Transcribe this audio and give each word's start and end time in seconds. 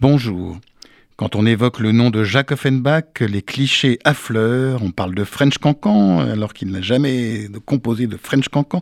Bonjour. 0.00 0.56
Quand 1.20 1.36
on 1.36 1.44
évoque 1.44 1.80
le 1.80 1.92
nom 1.92 2.08
de 2.08 2.24
Jacques 2.24 2.50
Offenbach, 2.50 3.20
les 3.20 3.42
clichés 3.42 3.98
affleurent. 4.04 4.82
On 4.82 4.90
parle 4.90 5.14
de 5.14 5.24
French 5.24 5.58
Cancan, 5.58 6.20
alors 6.20 6.54
qu'il 6.54 6.70
n'a 6.70 6.80
jamais 6.80 7.46
composé 7.66 8.06
de 8.06 8.16
French 8.16 8.48
Cancan. 8.48 8.80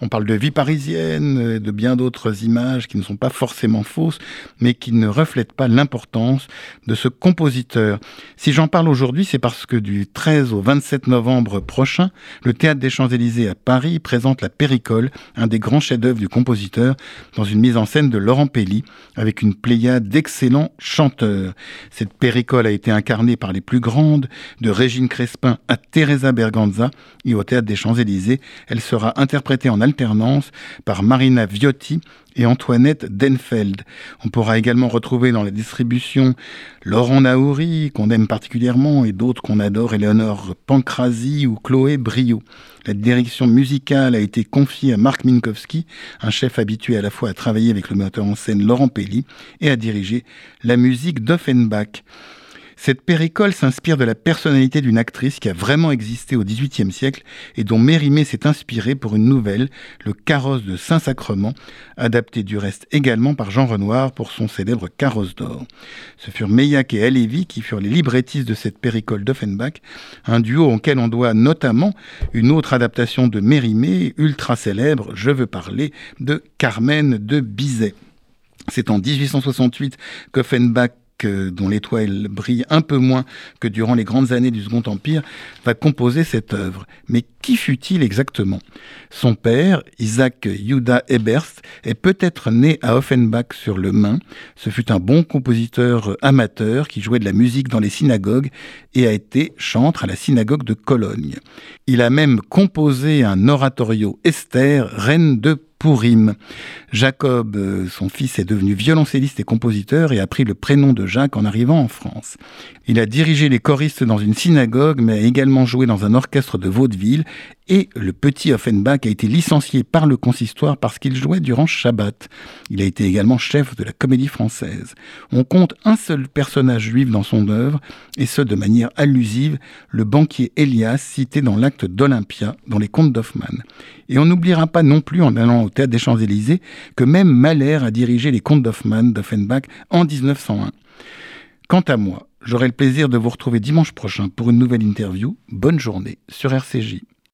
On 0.00 0.06
parle 0.06 0.24
de 0.24 0.34
vie 0.34 0.52
parisienne, 0.52 1.58
de 1.58 1.70
bien 1.72 1.96
d'autres 1.96 2.44
images 2.44 2.86
qui 2.86 2.96
ne 2.96 3.02
sont 3.02 3.16
pas 3.16 3.28
forcément 3.28 3.82
fausses, 3.82 4.20
mais 4.60 4.74
qui 4.74 4.92
ne 4.92 5.08
reflètent 5.08 5.52
pas 5.52 5.66
l'importance 5.66 6.46
de 6.86 6.94
ce 6.94 7.08
compositeur. 7.08 7.98
Si 8.36 8.52
j'en 8.52 8.68
parle 8.68 8.88
aujourd'hui, 8.88 9.24
c'est 9.24 9.40
parce 9.40 9.66
que 9.66 9.74
du 9.74 10.06
13 10.06 10.52
au 10.52 10.60
27 10.60 11.08
novembre 11.08 11.58
prochain, 11.58 12.12
le 12.44 12.54
Théâtre 12.54 12.78
des 12.78 12.88
Champs-Élysées 12.88 13.48
à 13.48 13.56
Paris 13.56 13.98
présente 13.98 14.42
la 14.42 14.48
Péricole, 14.48 15.10
un 15.34 15.48
des 15.48 15.58
grands 15.58 15.80
chefs-d'œuvre 15.80 16.20
du 16.20 16.28
compositeur, 16.28 16.94
dans 17.36 17.42
une 17.42 17.58
mise 17.58 17.76
en 17.76 17.84
scène 17.84 18.10
de 18.10 18.18
Laurent 18.18 18.46
Pelli, 18.46 18.84
avec 19.16 19.42
une 19.42 19.56
pléiade 19.56 20.08
d'excellents 20.08 20.70
chanteurs. 20.78 21.52
Cette 21.90 22.12
péricole 22.14 22.66
a 22.66 22.70
été 22.70 22.90
incarnée 22.90 23.36
par 23.36 23.52
les 23.52 23.60
plus 23.60 23.80
grandes, 23.80 24.28
de 24.60 24.70
Régine 24.70 25.08
Crespin 25.08 25.58
à 25.68 25.76
Teresa 25.76 26.32
Berganza, 26.32 26.90
et 27.24 27.34
au 27.34 27.44
Théâtre 27.44 27.66
des 27.66 27.76
Champs-Élysées, 27.76 28.40
elle 28.68 28.80
sera 28.80 29.20
interprétée 29.20 29.70
en 29.70 29.80
alternance 29.80 30.50
par 30.84 31.02
Marina 31.02 31.46
Viotti 31.46 32.00
et 32.36 32.46
Antoinette 32.46 33.06
Denfeld. 33.06 33.82
On 34.24 34.28
pourra 34.28 34.58
également 34.58 34.88
retrouver 34.88 35.32
dans 35.32 35.42
la 35.42 35.50
distribution 35.50 36.34
Laurent 36.84 37.20
Naouri, 37.20 37.90
qu'on 37.94 38.10
aime 38.10 38.26
particulièrement, 38.26 39.04
et 39.04 39.12
d'autres 39.12 39.42
qu'on 39.42 39.60
adore, 39.60 39.94
Eleonore 39.94 40.54
Pancrasi 40.66 41.46
ou 41.46 41.56
Chloé 41.56 41.96
Brio. 41.96 42.42
La 42.86 42.94
direction 42.94 43.46
musicale 43.46 44.14
a 44.14 44.20
été 44.20 44.44
confiée 44.44 44.94
à 44.94 44.96
Marc 44.96 45.24
Minkowski, 45.24 45.86
un 46.22 46.30
chef 46.30 46.58
habitué 46.58 46.96
à 46.96 47.02
la 47.02 47.10
fois 47.10 47.28
à 47.30 47.34
travailler 47.34 47.70
avec 47.70 47.90
le 47.90 47.96
metteur 47.96 48.24
en 48.24 48.34
scène 48.34 48.64
Laurent 48.64 48.88
Pelli 48.88 49.24
et 49.60 49.70
à 49.70 49.76
diriger 49.76 50.24
la 50.62 50.76
musique 50.76 51.22
d'Offenbach. 51.22 52.02
Cette 52.82 53.02
péricole 53.02 53.52
s'inspire 53.52 53.98
de 53.98 54.04
la 54.04 54.14
personnalité 54.14 54.80
d'une 54.80 54.96
actrice 54.96 55.38
qui 55.38 55.50
a 55.50 55.52
vraiment 55.52 55.90
existé 55.90 56.34
au 56.34 56.44
XVIIIe 56.44 56.90
siècle 56.90 57.24
et 57.56 57.62
dont 57.62 57.78
Mérimée 57.78 58.24
s'est 58.24 58.46
inspirée 58.46 58.94
pour 58.94 59.16
une 59.16 59.26
nouvelle, 59.26 59.68
Le 60.02 60.14
Carrosse 60.14 60.64
de 60.64 60.78
Saint-Sacrement, 60.78 61.52
adapté 61.98 62.42
du 62.42 62.56
reste 62.56 62.86
également 62.90 63.34
par 63.34 63.50
Jean 63.50 63.66
Renoir 63.66 64.12
pour 64.12 64.30
son 64.30 64.48
célèbre 64.48 64.88
Carrosse 64.88 65.34
d'or. 65.34 65.66
Ce 66.16 66.30
furent 66.30 66.48
Meillac 66.48 66.94
et 66.94 67.04
Halévy 67.04 67.44
qui 67.44 67.60
furent 67.60 67.80
les 67.80 67.90
librettistes 67.90 68.48
de 68.48 68.54
cette 68.54 68.78
péricole 68.78 69.24
d'Offenbach, 69.24 69.74
un 70.24 70.40
duo 70.40 70.72
auquel 70.72 70.98
on 70.98 71.08
doit 71.08 71.34
notamment 71.34 71.92
une 72.32 72.50
autre 72.50 72.72
adaptation 72.72 73.28
de 73.28 73.40
Mérimée, 73.40 74.14
ultra 74.16 74.56
célèbre, 74.56 75.10
Je 75.14 75.30
veux 75.30 75.46
parler, 75.46 75.92
de 76.18 76.42
Carmen 76.56 77.18
de 77.18 77.40
Bizet. 77.40 77.94
C'est 78.68 78.88
en 78.88 78.98
1868 78.98 79.98
qu'Offenbach 80.32 80.92
dont 81.26 81.68
l'étoile 81.68 82.28
brille 82.28 82.64
un 82.70 82.80
peu 82.80 82.96
moins 82.96 83.24
que 83.60 83.68
durant 83.68 83.94
les 83.94 84.04
grandes 84.04 84.32
années 84.32 84.50
du 84.50 84.62
Second 84.62 84.82
Empire, 84.86 85.22
va 85.64 85.74
composer 85.74 86.24
cette 86.24 86.54
œuvre. 86.54 86.86
Mais 87.08 87.24
qui 87.42 87.56
fut-il 87.56 88.02
exactement? 88.02 88.60
Son 89.10 89.34
père, 89.34 89.82
Isaac 89.98 90.48
Judah 90.48 91.02
Eberst, 91.08 91.62
est 91.84 91.94
peut-être 91.94 92.50
né 92.50 92.78
à 92.82 92.96
Offenbach 92.96 93.54
sur 93.54 93.78
le 93.78 93.92
Main. 93.92 94.18
Ce 94.56 94.70
fut 94.70 94.92
un 94.92 95.00
bon 95.00 95.22
compositeur 95.22 96.16
amateur 96.22 96.88
qui 96.88 97.00
jouait 97.00 97.18
de 97.18 97.24
la 97.24 97.32
musique 97.32 97.68
dans 97.68 97.80
les 97.80 97.88
synagogues 97.88 98.50
et 98.94 99.06
a 99.06 99.12
été 99.12 99.52
chantre 99.56 100.04
à 100.04 100.06
la 100.06 100.16
synagogue 100.16 100.64
de 100.64 100.74
Cologne. 100.74 101.36
Il 101.86 102.02
a 102.02 102.10
même 102.10 102.40
composé 102.40 103.24
un 103.24 103.48
oratorio 103.48 104.18
Esther, 104.24 104.88
reine 104.90 105.40
de 105.40 105.54
Pourim. 105.80 106.34
Jacob, 106.92 107.56
euh, 107.56 107.86
son 107.88 108.08
fils, 108.08 108.38
est 108.38 108.44
devenu 108.44 108.74
violoncelliste 108.74 109.38
et 109.40 109.44
compositeur 109.44 110.12
et 110.12 110.20
a 110.20 110.26
pris 110.26 110.44
le 110.44 110.54
prénom 110.54 110.92
de 110.92 111.06
Jacques 111.06 111.36
en 111.36 111.44
arrivant 111.44 111.78
en 111.78 111.88
France. 111.88 112.36
Il 112.88 112.98
a 112.98 113.06
dirigé 113.06 113.48
les 113.48 113.60
choristes 113.60 114.02
dans 114.02 114.18
une 114.18 114.34
synagogue, 114.34 115.00
mais 115.00 115.12
a 115.12 115.20
également 115.20 115.66
joué 115.66 115.86
dans 115.86 116.04
un 116.04 116.14
orchestre 116.14 116.58
de 116.58 116.68
vaudeville 116.68 117.24
et 117.70 117.88
le 117.94 118.12
petit 118.12 118.52
Offenbach 118.52 118.98
a 119.04 119.08
été 119.08 119.28
licencié 119.28 119.84
par 119.84 120.06
le 120.06 120.16
consistoire 120.16 120.76
parce 120.76 120.98
qu'il 120.98 121.14
jouait 121.14 121.38
durant 121.38 121.66
Shabbat. 121.66 122.28
Il 122.68 122.82
a 122.82 122.84
été 122.84 123.04
également 123.04 123.38
chef 123.38 123.76
de 123.76 123.84
la 123.84 123.92
comédie 123.92 124.26
française. 124.26 124.96
On 125.30 125.44
compte 125.44 125.74
un 125.84 125.94
seul 125.94 126.26
personnage 126.26 126.82
juif 126.82 127.08
dans 127.08 127.22
son 127.22 127.48
œuvre, 127.48 127.80
et 128.18 128.26
ce 128.26 128.42
de 128.42 128.56
manière 128.56 128.90
allusive, 128.96 129.58
le 129.88 130.02
banquier 130.02 130.50
Elias 130.56 130.98
cité 130.98 131.42
dans 131.42 131.56
l'acte 131.56 131.84
d'Olympia, 131.84 132.56
dans 132.66 132.78
les 132.78 132.88
contes 132.88 133.12
d'Hoffmann. 133.12 133.62
Et 134.08 134.18
on 134.18 134.24
n'oubliera 134.24 134.66
pas 134.66 134.82
non 134.82 135.00
plus 135.00 135.22
en 135.22 135.36
allant 135.36 135.62
au 135.62 135.70
théâtre 135.70 135.92
des 135.92 135.98
Champs-Élysées 135.98 136.60
que 136.96 137.04
même 137.04 137.28
Mahler 137.28 137.80
a 137.82 137.90
dirigé 137.90 138.30
les 138.30 138.40
contes 138.40 138.62
d'Hoffmann 138.62 139.12
d'Offenbach 139.12 139.62
en 139.90 140.04
1901. 140.04 140.70
Quant 141.68 141.80
à 141.80 141.96
moi, 141.96 142.28
j'aurai 142.42 142.66
le 142.66 142.72
plaisir 142.72 143.08
de 143.08 143.16
vous 143.18 143.28
retrouver 143.28 143.60
dimanche 143.60 143.92
prochain 143.92 144.28
pour 144.28 144.50
une 144.50 144.58
nouvelle 144.58 144.82
interview. 144.82 145.36
Bonne 145.50 145.78
journée 145.78 146.18
sur 146.28 146.52
RCJ. 146.52 147.02